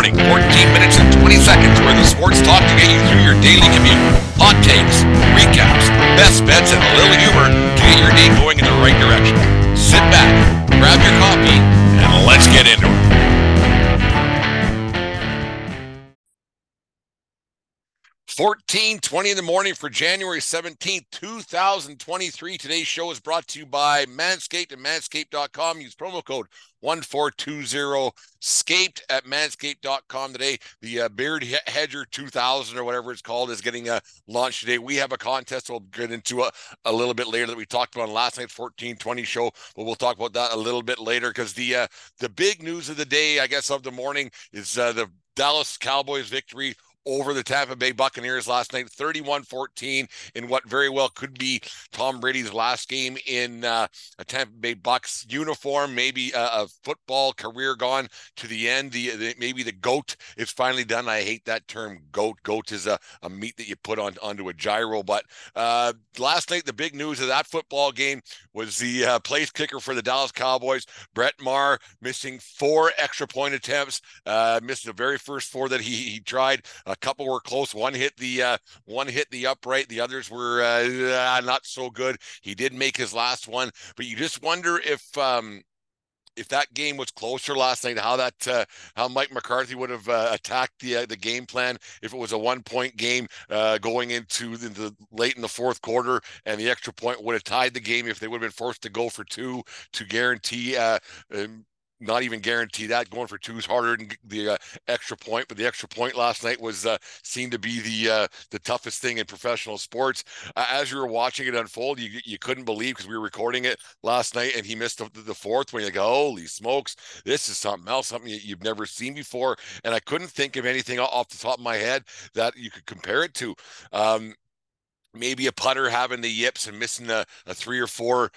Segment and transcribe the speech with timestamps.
[0.00, 3.36] morning, 14 minutes and 20 seconds where the sports talk to get you through your
[3.44, 4.00] daily commute.
[4.40, 5.04] Hot takes,
[5.36, 8.96] recaps, best bets, and a little humor to get your day going in the right
[8.96, 9.36] direction.
[9.76, 10.32] Sit back,
[10.80, 11.60] grab your coffee,
[12.00, 12.99] and let's get into it.
[18.40, 22.56] Fourteen twenty in the morning for January 17th, 2023.
[22.56, 25.82] Today's show is brought to you by Manscaped and manscaped.com.
[25.82, 26.46] Use promo code
[26.80, 30.56] 1420 scaped at manscaped.com today.
[30.80, 34.78] The uh, Beard Hedger 2000 or whatever it's called is getting uh, launched today.
[34.78, 36.50] We have a contest we'll get into a,
[36.86, 39.96] a little bit later that we talked about on last night's 1420 show, but we'll
[39.96, 41.86] talk about that a little bit later because the uh,
[42.20, 45.76] the big news of the day, I guess, of the morning is uh, the Dallas
[45.76, 46.74] Cowboys victory
[47.06, 51.60] over the Tampa Bay Buccaneers last night, 31 14, in what very well could be
[51.92, 53.86] Tom Brady's last game in uh,
[54.18, 58.92] a Tampa Bay Bucks uniform, maybe a, a football career gone to the end.
[58.92, 61.08] The, the, Maybe the GOAT is finally done.
[61.08, 62.36] I hate that term, GOAT.
[62.42, 65.02] GOAT is a, a meat that you put on onto a gyro.
[65.02, 65.24] But
[65.56, 68.20] uh, last night, the big news of that football game
[68.52, 73.54] was the uh, place kicker for the Dallas Cowboys, Brett Maher, missing four extra point
[73.54, 76.62] attempts, uh, missed the very first four that he, he tried.
[76.90, 77.74] A couple were close.
[77.74, 79.88] One hit the uh, one hit the upright.
[79.88, 82.16] The others were uh, not so good.
[82.42, 85.62] He did make his last one, but you just wonder if um,
[86.36, 88.64] if that game was closer last night, how that uh,
[88.96, 92.32] how Mike McCarthy would have uh, attacked the uh, the game plan if it was
[92.32, 96.60] a one point game uh, going into the, the, late in the fourth quarter, and
[96.60, 98.90] the extra point would have tied the game if they would have been forced to
[98.90, 100.98] go for two to guarantee uh,
[101.34, 101.64] um,
[102.00, 104.56] not even guarantee that going for two is harder than the uh,
[104.88, 108.28] extra point but the extra point last night was uh, seen to be the uh,
[108.50, 110.24] the toughest thing in professional sports.
[110.56, 113.78] As you were watching it unfold you you couldn't believe because we were recording it
[114.02, 117.56] last night and he missed the, the fourth when you go holy smokes this is
[117.56, 119.56] something else something you've never seen before.
[119.84, 122.86] And i couldn't think of anything off the top of my head that you could
[122.86, 123.54] compare it to.
[123.92, 124.34] Um,
[125.14, 128.30] maybe a putter having the yips and missing a, a three or four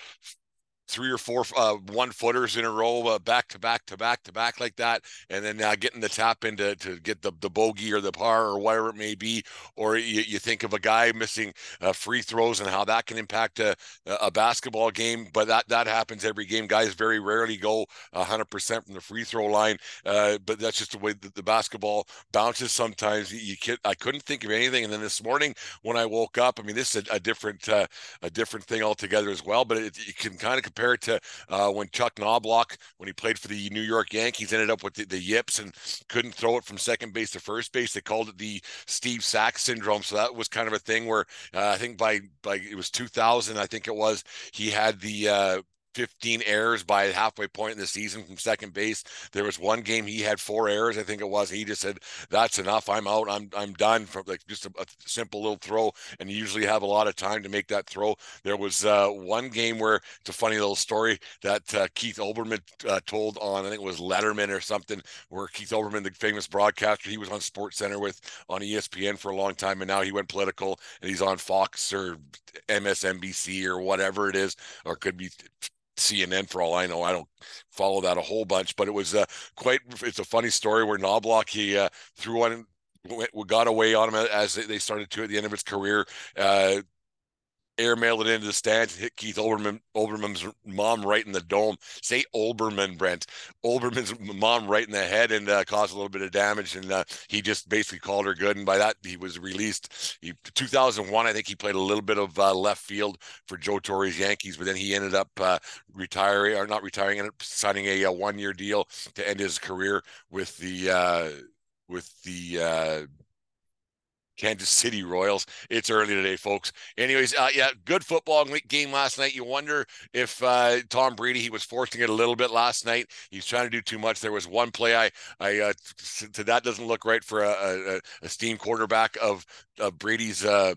[0.88, 4.24] three or four uh, one footers in a row, uh, back to back to back
[4.24, 7.32] to back like that, and then uh, getting the tap into to to get the,
[7.42, 9.44] the bogey or the par or whatever it may be.
[9.76, 13.18] Or you, you think of a guy missing uh, free throws and how that can
[13.18, 16.68] impact a, a basketball game, but that that happens every game.
[16.68, 20.98] Guys very rarely go 100% from the free throw line, uh, but that's just the
[20.98, 22.72] way that the basketball bounces.
[22.72, 26.38] Sometimes you, you I couldn't think of anything, and then this morning when I woke
[26.38, 27.88] up, I mean this is a, a different uh,
[28.22, 29.66] a different thing altogether as well.
[29.66, 31.20] But it, you can kind of compare it to
[31.50, 34.96] uh, when Chuck Knoblauch, when he played for the New York Yankees, ended up with
[34.96, 35.74] the, the, yips and
[36.10, 37.94] couldn't throw it from second base to first base.
[37.94, 40.04] They called it the Steve Sax syndrome.
[40.04, 42.90] So that was kind of a thing where uh, I think by by it was
[42.90, 45.62] 2000, I think it was, he had the uh,
[45.94, 49.04] 15 errors by halfway point in the season from second base.
[49.32, 51.50] There was one game he had four errors, I think it was.
[51.50, 52.00] He just said,
[52.30, 52.90] "That's enough.
[52.90, 53.28] I'm out.
[53.30, 56.82] I'm I'm done." From like just a, a simple little throw, and you usually have
[56.82, 58.16] a lot of time to make that throw.
[58.44, 62.62] There was uh, one game where it's a funny little story that uh, Keith Olbermann
[62.88, 66.48] uh, told on I think it was Letterman or something, where Keith Olbermann, the famous
[66.48, 70.02] broadcaster, he was on Sports Center with on ESPN for a long time, and now
[70.02, 72.18] he went political and he's on Fox or
[72.70, 74.56] MSNBC or whatever it is,
[74.86, 75.30] or could be
[75.98, 77.02] CNN for all I know.
[77.02, 77.28] I don't
[77.70, 79.82] follow that a whole bunch, but it was uh, quite.
[80.02, 82.66] It's a funny story where Knoblauch he uh, threw one,
[83.48, 86.06] got away on him as they started to at the end of his career.
[86.38, 86.82] Uh,
[87.78, 91.76] airmailed it into the stands, hit Keith Olbermann, Olbermann's mom right in the dome.
[92.02, 93.26] Say Olbermann, Brent.
[93.66, 96.76] Olbermann's mom right in the head and uh, caused a little bit of damage.
[96.76, 98.58] And uh, he just basically called her good.
[98.58, 100.18] And by that, he was released.
[100.22, 103.18] He, 2001, I think he played a little bit of uh, left field
[103.48, 105.60] for Joe Torre's Yankees, but then he ended up uh,
[105.94, 110.04] retiring or not retiring, up signing a, a one year deal to end his career
[110.30, 111.30] with the uh,
[111.90, 113.23] with the uh,
[114.44, 115.46] Kansas City Royals.
[115.70, 116.74] It's early today, folks.
[116.98, 119.34] Anyways, uh, yeah, good football game last night.
[119.34, 123.08] You wonder if uh, Tom Brady he was forcing it a little bit last night.
[123.32, 124.20] He's trying to do too much.
[124.20, 125.74] There was one play I I uh,
[126.44, 129.46] that doesn't look right for a, a, a steam quarterback of
[129.80, 130.74] of Brady's uh,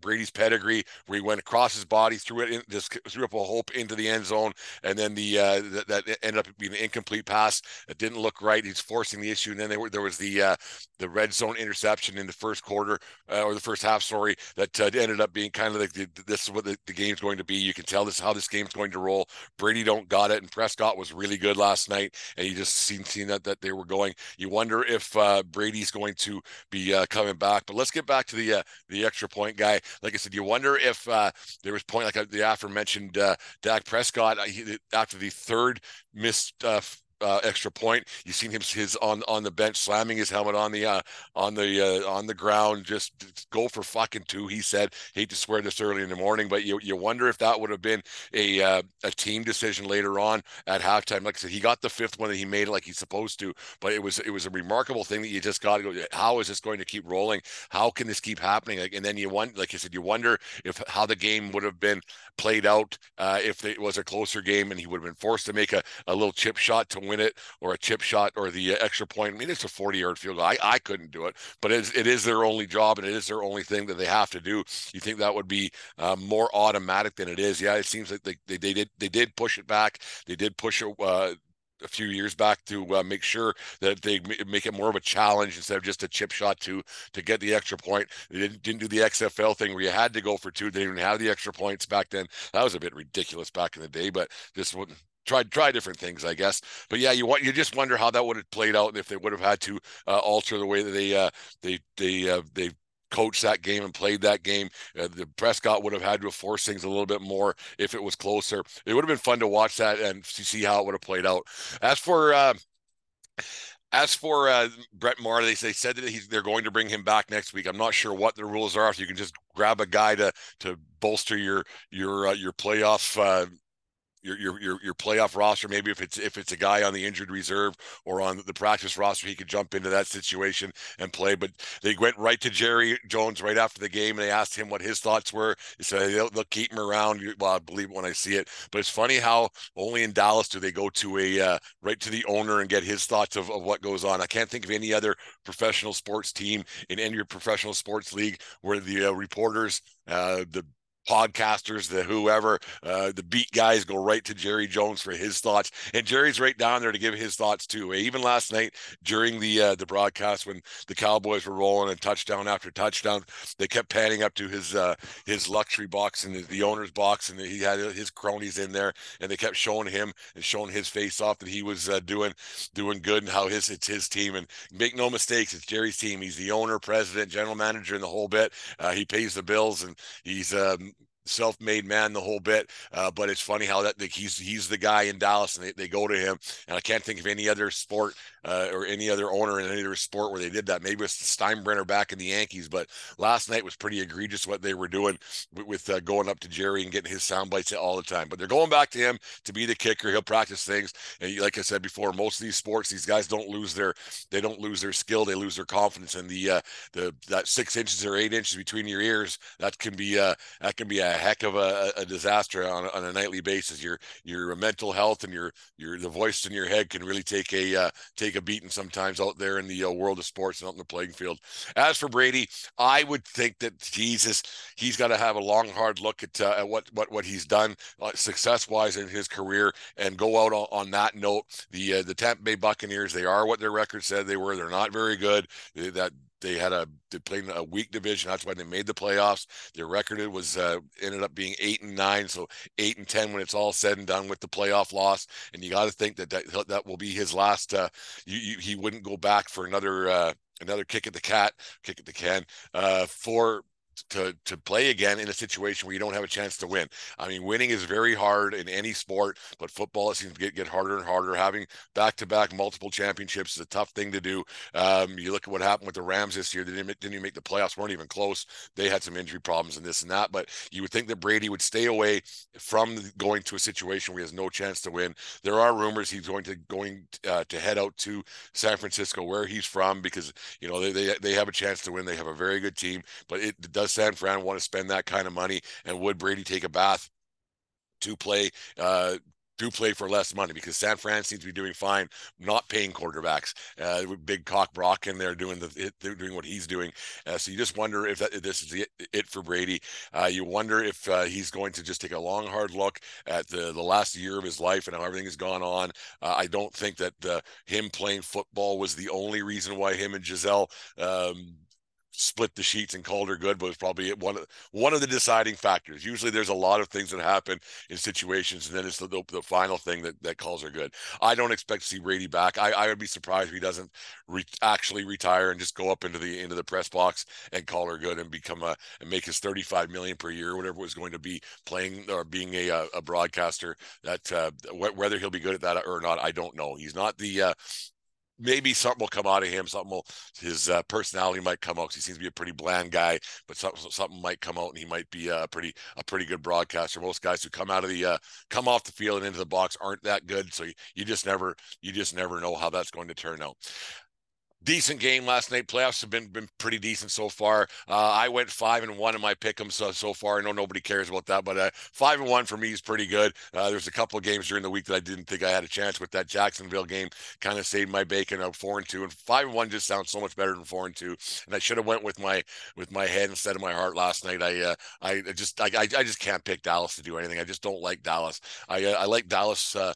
[0.00, 3.42] Brady's pedigree, where he went across his body, threw it in, just threw up a
[3.42, 6.78] hope into the end zone, and then the uh, that, that ended up being an
[6.78, 7.62] incomplete pass.
[7.88, 8.64] It didn't look right.
[8.64, 10.56] He's forcing the issue, and then were, there was the uh,
[10.98, 12.98] the red zone interception in the first quarter
[13.30, 16.08] uh, or the first half, sorry, that uh, ended up being kind of like the,
[16.26, 17.54] this is what the, the, game's going to be.
[17.54, 19.28] You can tell this how this game's going to roll.
[19.58, 23.04] Brady don't got it, and Prescott was really good last night, and you just seen
[23.04, 24.14] seen that that they were going.
[24.36, 26.40] You wonder if uh, Brady's going to
[26.70, 27.64] be uh, coming back.
[27.66, 29.80] But let's get back to the the extra point guy guy.
[30.02, 31.30] Like I said, you wonder if uh,
[31.62, 35.80] there was point like uh, the aforementioned uh, Dak Prescott uh, he, after the third
[36.14, 36.80] missed uh,
[37.20, 38.06] uh, extra point.
[38.24, 41.02] You've seen him his on on the bench slamming his helmet on the uh,
[41.34, 42.84] on the uh, on the ground.
[42.84, 43.12] Just,
[43.50, 44.46] go for fucking two.
[44.46, 47.38] He said, hate to swear this early in the morning, but you you wonder if
[47.38, 48.02] that would have been
[48.32, 51.24] a uh, a team decision later on at halftime.
[51.24, 53.38] Like I said, he got the fifth one and he made it like he's supposed
[53.40, 53.52] to.
[53.80, 55.94] But it was it was a remarkable thing that you just got to go.
[56.12, 57.40] How is this going to keep rolling?
[57.70, 58.78] How can this keep happening?
[58.78, 61.62] Like, and then you want, like I said, you wonder if how the game would
[61.62, 62.00] have been
[62.38, 65.46] played out uh, if it was a closer game and he would have been forced
[65.46, 68.50] to make a, a little chip shot to win it or a chip shot or
[68.50, 69.34] the extra point.
[69.34, 70.46] I mean, it's a 40 yard field goal.
[70.46, 73.14] I, I couldn't do it, but it is, it is their only job and it
[73.14, 74.64] is their only thing that they have to do.
[74.92, 77.60] You think that would be uh, more automatic than it is?
[77.60, 80.00] Yeah, it seems like they, they, they did they did push it back.
[80.26, 80.94] They did push it.
[80.98, 81.34] Uh,
[81.82, 85.00] a few years back to uh, make sure that they make it more of a
[85.00, 86.82] challenge instead of just a chip shot to
[87.12, 88.08] to get the extra point.
[88.30, 90.70] They didn't, didn't do the XFL thing where you had to go for two.
[90.70, 92.26] They didn't have the extra points back then.
[92.52, 95.98] That was a bit ridiculous back in the day, but this wouldn't try try different
[95.98, 96.60] things, I guess.
[96.88, 99.16] But yeah, you want you just wonder how that would have played out if they
[99.16, 101.30] would have had to uh, alter the way that they uh,
[101.62, 102.70] they they uh, they
[103.10, 104.68] coached that game and played that game.
[104.98, 107.94] Uh, the Prescott would have had to have forced things a little bit more if
[107.94, 108.62] it was closer.
[108.86, 111.26] It would have been fun to watch that and see how it would have played
[111.26, 111.42] out.
[111.82, 112.54] As for uh,
[113.92, 117.02] as for uh, Brett Maher, they, they said that he's, they're going to bring him
[117.02, 117.66] back next week.
[117.66, 118.88] I'm not sure what the rules are.
[118.88, 123.18] If you can just grab a guy to to bolster your your uh, your playoff
[123.18, 123.46] uh,
[124.22, 125.68] your your your your playoff roster.
[125.68, 127.74] Maybe if it's if it's a guy on the injured reserve
[128.04, 131.34] or on the practice roster, he could jump into that situation and play.
[131.34, 131.50] But
[131.82, 134.82] they went right to Jerry Jones right after the game and they asked him what
[134.82, 135.56] his thoughts were.
[135.78, 137.22] He said they'll, they'll keep him around.
[137.38, 138.48] Well, I believe it when I see it.
[138.70, 142.10] But it's funny how only in Dallas do they go to a uh, right to
[142.10, 144.20] the owner and get his thoughts of, of what goes on.
[144.20, 148.80] I can't think of any other professional sports team in any professional sports league where
[148.80, 150.64] the uh, reporters, uh, the
[151.08, 155.70] podcasters, the whoever, uh, the beat guys go right to Jerry Jones for his thoughts,
[155.94, 157.94] and Jerry's right down there to give his thoughts too.
[157.94, 162.48] Even last night during the uh, the broadcast, when the Cowboys were rolling and touchdown
[162.48, 163.22] after touchdown,
[163.58, 164.94] they kept panning up to his uh,
[165.26, 168.92] his luxury box and the, the owner's box, and he had his cronies in there,
[169.20, 172.32] and they kept showing him and showing his face off that he was uh, doing
[172.74, 174.34] doing good and how his it's his team.
[174.34, 176.20] And make no mistakes, it's Jerry's team.
[176.20, 178.52] He's the owner, president, general manager, and the whole bit.
[178.78, 180.92] Uh, he pays the bills, and he's um,
[181.30, 185.02] self-made man the whole bit uh, but it's funny how that he's he's the guy
[185.02, 186.38] in dallas and they, they go to him
[186.68, 189.80] and i can't think of any other sport uh, or any other owner in any
[189.80, 190.82] other sport where they did that.
[190.82, 192.88] Maybe it's steinbrenner back in the yankees but
[193.18, 195.18] last night was pretty egregious what they were doing
[195.54, 198.28] with, with uh, going up to jerry and getting his sound bites all the time.
[198.28, 200.10] But they're going back to him to be the kicker.
[200.10, 200.92] He'll practice things.
[201.20, 203.94] And like i said before most of these sports these guys don't lose their
[204.30, 205.24] they don't lose their skill.
[205.24, 206.14] They lose their confidence.
[206.14, 206.60] And the uh
[206.92, 210.76] the that six inches or eight inches between your ears that can be uh that
[210.76, 213.82] can be a heck of a, a disaster on, on a nightly basis.
[213.82, 217.52] Your your mental health and your your the voice in your head can really take
[217.52, 220.68] a uh, take a beating sometimes out there in the uh, world of sports and
[220.68, 221.38] out in the playing field.
[221.76, 224.42] As for Brady, I would think that Jesus,
[224.76, 227.46] he's got to have a long hard look at uh, at what what what he's
[227.46, 231.44] done uh, success wise in his career and go out on, on that note.
[231.70, 234.56] The uh, the Tampa Bay Buccaneers, they are what their record said they were.
[234.56, 235.46] They're not very good.
[235.74, 238.30] That they had a they played a weak division.
[238.30, 239.46] That's why they made the playoffs.
[239.74, 242.48] Their record was uh, ended up being eight and nine, so
[242.78, 245.26] eight and ten when it's all said and done with the playoff loss.
[245.52, 247.74] And you got to think that, that that will be his last.
[247.74, 247.88] Uh,
[248.26, 251.98] you, you, he wouldn't go back for another uh, another kick at the cat, kick
[251.98, 252.44] at the can
[252.74, 253.62] uh, for
[254.10, 256.88] to to play again in a situation where you don't have a chance to win.
[257.18, 260.54] I mean, winning is very hard in any sport, but football it seems to get,
[260.54, 261.34] get harder and harder.
[261.34, 264.44] Having back to back multiple championships is a tough thing to do.
[264.74, 267.22] Um, you look at what happened with the Rams this year; they didn't, didn't even
[267.22, 268.46] make the playoffs, weren't even close.
[268.76, 270.32] They had some injury problems and this and that.
[270.32, 272.22] But you would think that Brady would stay away
[272.58, 275.14] from going to a situation where he has no chance to win.
[275.42, 279.46] There are rumors he's going to going uh, to head out to San Francisco, where
[279.46, 282.04] he's from, because you know they, they they have a chance to win.
[282.04, 285.06] They have a very good team, but it does San Fran want to spend that
[285.06, 285.60] kind of money?
[285.84, 287.08] And would Brady take a bath
[288.00, 289.16] to play uh,
[289.68, 293.52] play for less money because San Fran seems to be doing fine, not paying quarterbacks.
[293.78, 296.90] Uh, big cock Brock in there doing the doing what he's doing.
[297.26, 299.80] Uh, so you just wonder if, that, if this is it, it, for Brady.
[300.14, 303.46] Uh, you wonder if uh, he's going to just take a long, hard look at
[303.48, 305.90] the the last year of his life and how everything has gone on.
[306.22, 310.14] Uh, I don't think that uh, him playing football was the only reason why him
[310.14, 310.70] and Gisele.
[310.96, 311.56] Um,
[312.12, 315.06] split the sheets and called her good, but was probably one of one of the
[315.06, 316.04] deciding factors.
[316.04, 319.22] Usually, there's a lot of things that happen in situations, and then it's the, the,
[319.30, 320.92] the final thing that, that calls her good.
[321.20, 322.58] I don't expect to see Brady back.
[322.58, 323.90] I, I would be surprised if he doesn't
[324.28, 327.88] re- actually retire and just go up into the into the press box and call
[327.88, 331.12] her good and become a and make his 35 million per year, whatever was going
[331.12, 333.76] to be playing or being a a broadcaster.
[334.04, 336.74] That uh, whether he'll be good at that or not, I don't know.
[336.74, 337.54] He's not the uh,
[338.40, 339.66] maybe something will come out of him.
[339.66, 340.06] Something will
[340.40, 341.94] his uh, personality might come out.
[341.94, 344.78] He seems to be a pretty bland guy, but something something might come out, and
[344.78, 347.00] he might be a pretty a pretty good broadcaster.
[347.00, 348.18] Most guys who come out of the uh,
[348.48, 351.26] come off the field and into the box aren't that good, so you, you just
[351.26, 353.56] never you just never know how that's going to turn out
[354.62, 355.66] decent game last night.
[355.66, 357.66] Playoffs have been been pretty decent so far.
[357.88, 360.38] Uh, I went five and one in my pick'em so so far.
[360.38, 363.06] I know nobody cares about that, but uh, five and one for me is pretty
[363.06, 363.34] good.
[363.54, 365.64] Uh, there's a couple of games during the week that I didn't think I had
[365.64, 366.10] a chance with.
[366.10, 367.08] That Jacksonville game
[367.40, 368.40] kind of saved my bacon.
[368.40, 370.86] Of four and two, and five and one just sounds so much better than four
[370.86, 371.16] and two.
[371.46, 372.42] And I should have went with my
[372.76, 374.42] with my head instead of my heart last night.
[374.42, 377.38] I uh, I just I, I just can't pick Dallas to do anything.
[377.38, 378.40] I just don't like Dallas.
[378.68, 379.92] I uh, I like Dallas uh,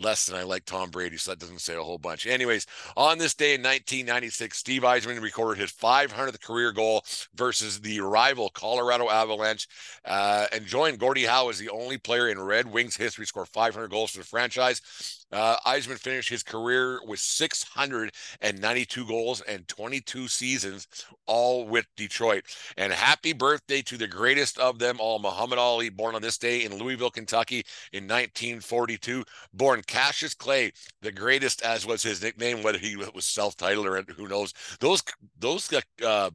[0.00, 2.26] less than I like Tom Brady, so that doesn't say a whole bunch.
[2.26, 8.00] Anyways, on this day in 1996, Steve Yzerman recorded his 500th career goal versus the
[8.00, 9.68] rival Colorado Avalanche,
[10.04, 13.46] uh, and joined Gordie Howe as the only player in Red Wings history to score
[13.46, 15.17] 500 goals for the franchise.
[15.30, 20.86] Uh, Yzerman finished his career with 692 goals and 22 seasons,
[21.26, 22.44] all with Detroit.
[22.76, 26.64] And happy birthday to the greatest of them all, Muhammad Ali, born on this day
[26.64, 29.24] in Louisville, Kentucky in 1942.
[29.52, 34.28] Born Cassius Clay, the greatest, as was his nickname, whether he was self-titled or who
[34.28, 34.54] knows.
[34.80, 35.02] Those
[35.38, 35.72] those
[36.04, 36.30] uh,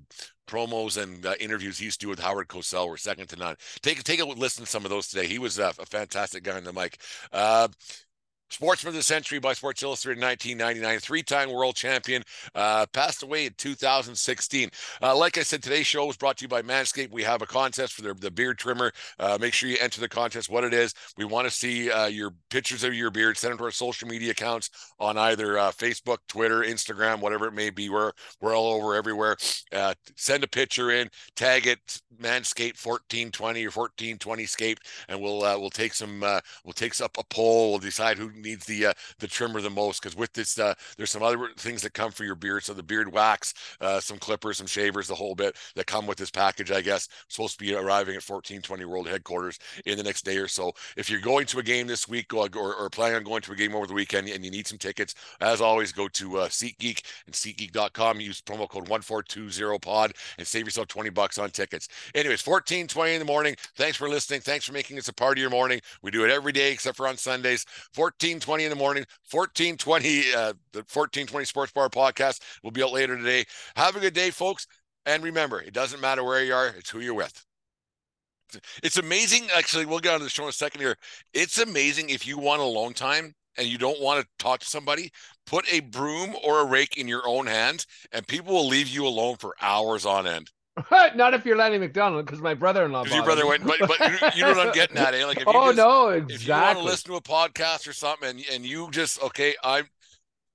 [0.48, 3.56] promos and uh, interviews he used to do with Howard Cosell were second to none.
[3.82, 5.28] Take take a listen to some of those today.
[5.28, 7.00] He was uh, a fantastic guy on the mic.
[7.32, 7.68] Uh,
[8.50, 12.24] Sportsman of the Century by Sports Illustrated 1999, three time world champion,
[12.54, 14.70] uh, passed away in 2016.
[15.02, 17.12] Uh, like I said, today's show was brought to you by Manscaped.
[17.12, 18.92] We have a contest for the, the beard trimmer.
[19.18, 20.94] Uh, make sure you enter the contest, what it is.
[21.18, 23.38] We want to see uh, your pictures of your beard.
[23.38, 24.70] Send them to our social media accounts
[25.00, 27.90] on either uh, Facebook, Twitter, Instagram, whatever it may be.
[27.90, 29.36] We're, we're all over everywhere.
[29.72, 31.80] Uh, send a picture in, tag it
[32.22, 37.72] Manscaped 1420 or 1420 Scape, and we'll we'll take some, we'll take up a poll.
[37.72, 41.12] We'll decide who needs the uh, the trimmer the most because with this uh, there's
[41.12, 42.64] some other things that come for your beard.
[42.64, 46.18] So the beard wax uh, some clippers some shavers the whole bit that come with
[46.18, 47.08] this package i guess.
[47.28, 50.74] Supposed to be arriving at 1420 world headquarters in the next day or so.
[50.98, 53.52] If you're going to a game this week or, or, or planning on going to
[53.52, 56.48] a game over the weekend and you need some tickets as always go to uh,
[56.48, 61.88] SeatGeek and SeatGeek.com use promo code 1420 pod and save yourself 20 bucks on tickets.
[62.16, 63.56] Anyways 1420 in the morning.
[63.76, 64.42] Thanks for listening.
[64.42, 65.82] Thanks for making this a part of your morning.
[66.02, 67.66] We do it every day except for on sundays.
[67.94, 72.94] 14 1420 in the morning, 1420, uh, the 1420 Sports Bar podcast will be out
[72.94, 73.44] later today.
[73.76, 74.66] Have a good day, folks.
[75.06, 77.46] And remember, it doesn't matter where you are, it's who you're with.
[78.82, 79.48] It's amazing.
[79.54, 80.96] Actually, we'll get on the show in a second here.
[81.34, 85.12] It's amazing if you want alone time and you don't want to talk to somebody,
[85.46, 89.06] put a broom or a rake in your own hands, and people will leave you
[89.06, 90.50] alone for hours on end.
[91.16, 93.06] Not if you're Lanny McDonald, because my brother-in-law.
[93.06, 95.26] Your brother went, but, but you, you, know what I'm getting at, eh?
[95.26, 96.36] Like, if you oh just, no, exactly.
[96.36, 99.56] If you want to listen to a podcast or something, and and you just okay,
[99.64, 99.88] I'm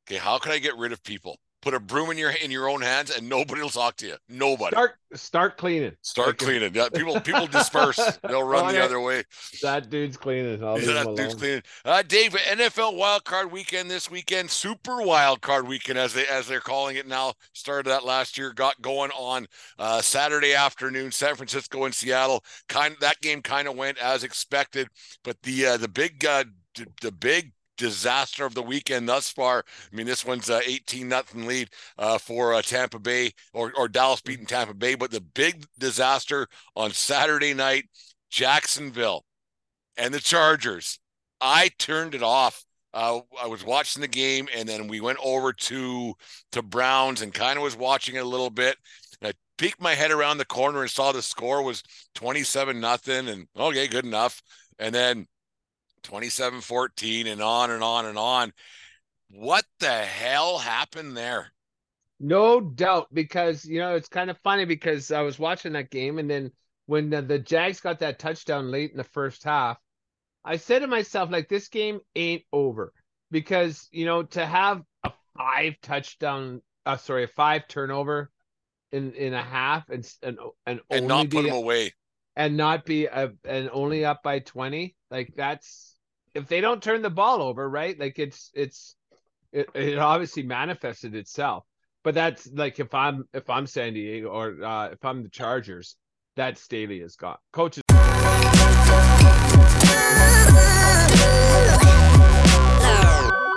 [0.09, 0.19] okay.
[0.19, 1.39] How can I get rid of people?
[1.63, 4.15] Put a broom in your in your own hands and nobody will talk to you.
[4.29, 4.75] Nobody.
[4.75, 5.97] Start start cleaning.
[6.03, 6.75] Start like cleaning.
[6.75, 8.19] Yeah, people people disperse.
[8.23, 9.25] They'll run oh, the other way.
[9.63, 10.63] That dude's cleaning.
[10.63, 11.63] I'll that dude's cleaning.
[11.85, 14.51] Uh dave nfl wild card weekend this weekend.
[14.51, 17.35] Super wild card weekend as they as they're calling it now.
[17.53, 19.47] Started that last year got going on
[19.79, 22.45] uh saturday afternoon san francisco and seattle.
[22.69, 24.89] Kind that game kind of went as expected
[25.25, 26.45] but the uh the big uh
[27.03, 29.65] the big disaster of the weekend thus far.
[29.91, 33.89] I mean, this one's uh, 18 nothing lead uh, for uh, Tampa Bay or, or
[33.89, 34.95] Dallas beating Tampa Bay.
[34.95, 37.85] But the big disaster on Saturday night,
[38.31, 39.25] Jacksonville
[39.97, 40.99] and the Chargers.
[41.41, 42.65] I turned it off.
[42.95, 46.15] Uh, I was watching the game, and then we went over to
[46.53, 48.77] to Browns and kind of was watching it a little bit.
[49.21, 51.83] And I peeked my head around the corner and saw the score was
[52.15, 54.43] 27 nothing, and okay, good enough.
[54.79, 55.27] And then
[56.03, 58.53] 27 14 and on and on and on.
[59.31, 61.53] What the hell happened there?
[62.21, 66.19] No doubt, because you know it's kind of funny because I was watching that game,
[66.19, 66.51] and then
[66.87, 69.79] when the, the Jags got that touchdown late in the first half,
[70.45, 72.93] I said to myself, like, this game ain't over
[73.31, 78.31] because you know to have a five touchdown, uh, sorry, a five turnover
[78.91, 81.93] in in a half and and and, and not put them away
[82.39, 85.97] and not be a and only up by twenty, like that's
[86.35, 87.99] if they don't turn the ball over, right?
[87.99, 88.95] Like it's it's
[89.53, 91.65] it, it obviously manifested itself.
[92.05, 95.97] But that's like if I'm if I'm San Diego or uh, if I'm the Chargers,
[96.37, 97.39] that Staley is gone.
[97.53, 97.83] Coaches.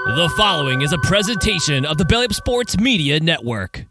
[0.08, 3.86] The following is a presentation of the Belly Up Sports Media Network.